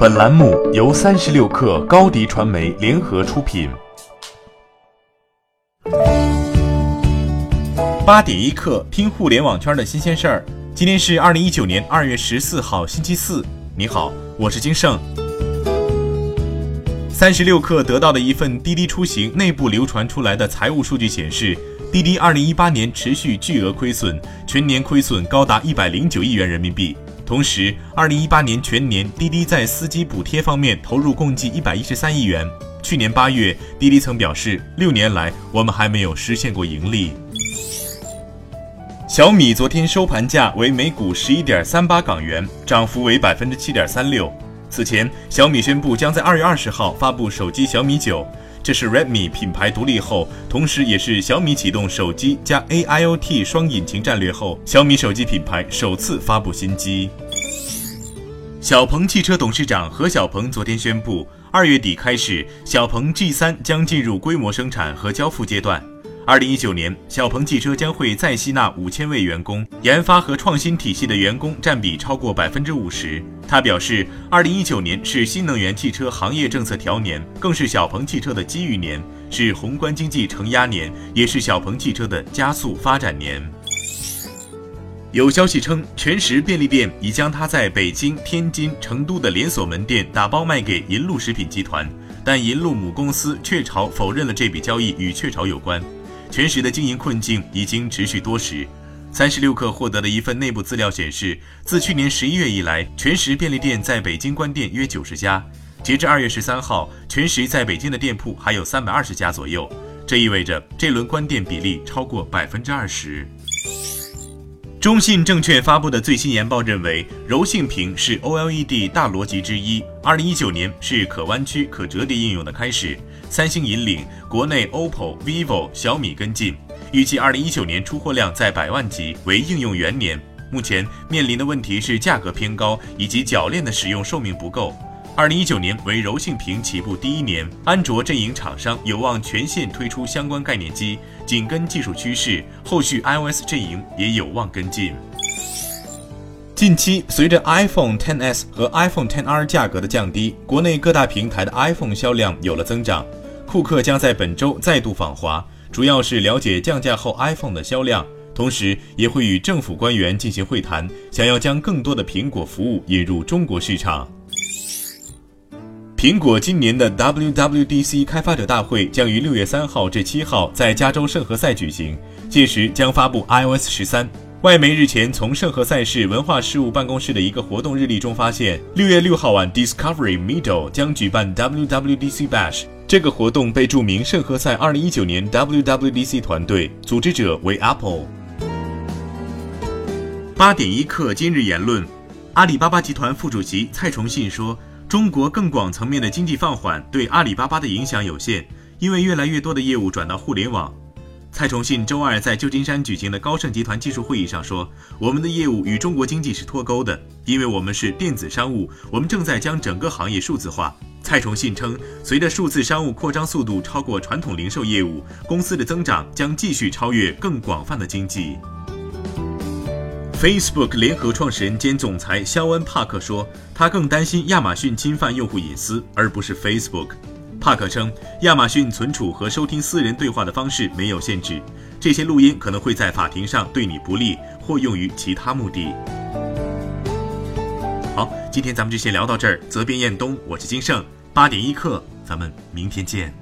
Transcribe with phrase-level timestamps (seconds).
[0.00, 3.68] 本栏目由三十六氪高低传媒联合出品。
[8.06, 10.44] 八点一刻，听互联网圈的新鲜事儿。
[10.74, 13.44] 今天是二零一九年二月十四号，星期四。
[13.76, 14.98] 你好，我是金盛。
[17.10, 21.54] 三十六氪得到的一份滴滴出行内部流传出来的财务数据显示，
[21.92, 26.96] 滴滴二零一八年持续巨额亏损，全年亏损高达一百零九亿元人民币。
[27.30, 32.44] 同时，二零一八年全年，滴滴在司机补贴方面投入共计一百一十三亿元。
[32.82, 37.12] 去年八月，滴滴曾表示，六年来我们还没有实现过盈利。
[39.08, 44.28] 小米昨天收盘价为每股十一点三八港元，涨幅为百分之七点三六。
[44.68, 48.26] 此前，小米宣布将在二月二十号发布手机小米九。
[48.62, 57.08] 这是 Redmi 品牌独立后，同时也是小米启动手机加 AIoT 双引擎战略后，小米手机品牌首次发布新机。
[58.60, 65.82] 小鹏汽车董事长何小鹏昨天宣布，二月底开始，小鹏 G3 将进入规模生产和交付阶段。
[66.30, 73.20] 二零一九年，小鹏汽车将会再吸纳五千位员工，研发和创新体系的员工占比超过百分之五十。
[73.48, 83.42] 他表示，二零一九年是新能源汽车行业政策调年，更是小鹏汽车的机遇年，是宏观经济承压年，也是小鹏汽车的加速发展年。
[85.10, 91.90] 有消息称，全食便利店已将它在北京、天津、成都的连锁门店打包卖给银鹭食品集团，
[92.24, 95.82] 但银鹭母公司雀巢否认了这笔交易与雀巢有关。
[96.30, 98.66] 全食的经营困境已经持续多时。
[99.12, 105.44] 三十六氪获得的一份内部资料显示，自去年十一月以来，全食便利店在北京关店约九十家。
[105.82, 109.68] 截至二月十三号，全食在北京的店铺还有三百二十家左右。
[110.06, 113.26] 这意味着这轮关店比例超过百分之二十。
[114.80, 119.82] 中信证券发布的最新研报认为，柔性屏是 OLED 大逻辑之一。
[120.02, 122.96] 二零一九年是可弯曲、可折叠应用的开始。
[123.30, 126.56] 三星引领，国内 OPPO、vivo、小米跟进。
[126.90, 130.20] 预计二零一九年出货量在百万级，为应用元年。
[130.50, 134.74] 目前面临的问题是价格偏高，以及铰链的使用寿命不够。
[135.14, 142.44] 二零一九年为柔性屏起步第一年，安卓阵营厂商有望全线推出相关概念机，紧跟技术趋势。
[142.64, 144.92] 后续 iOS 阵营也有望跟进。
[146.56, 153.06] 近期，随着 iPhone 10S 和 iPhone 10R 价格的降低，国内各大平台的 iPhone 销量有了增长。
[153.50, 164.08] 库克将在本周再度访华，主要是了解降价后 iPhone 的销量，同时也会与政府官员进行会谈，想要将更多的苹果服务引入中国市场。
[165.96, 174.08] 苹果今年的 WWDC 开发者大会将于六月三号至七号在加州圣何塞举行，届时将发布 iOS 十三。
[174.42, 182.62] 外媒日前从圣何塞市文化事务办公室的一个活动日历中发现，六月六号晚 Discovery Middle 将举办 WWDC Bash。
[182.90, 188.04] 这个活动被注明圣何塞二零一九年 WWDC 团队，组织者为 Apple。
[190.34, 191.86] 八点一刻，今日言论：
[192.34, 194.58] 阿里巴巴集团副主席蔡崇信说。
[194.88, 198.44] 中国更广层面的经济放缓对阿里巴巴的影响有限，
[198.80, 200.74] 因为越来越多的业务转到互联网。
[201.32, 218.36] 蔡崇信周二在旧金山举行的高盛集团技术会议上说：“我们的业务与中国经济是脱钩的，因为我们是电子商务，我们正在将整个行业数字化。”蔡崇信称，随着数字商务扩张速度超过传统零售业务，公司的增长将继续超越更广泛的经济。
[220.20, 226.88] Facebook 联合创始人兼总裁肖恩·帕克说：“他更担心亚马逊侵犯用户隐私，而不是 Facebook。”
[227.40, 227.90] 帕克称，
[228.20, 231.40] 亚马逊存储和收听私人对话的方式没有限制，
[231.80, 235.74] 这些录音可能会在法庭上对你不利，或用于其他目的。
[237.96, 239.40] 好，今天咱们就先聊到这儿。
[239.48, 240.84] 责编：彦东，我是金盛，
[241.14, 243.12] 八点一刻，咱们明天见。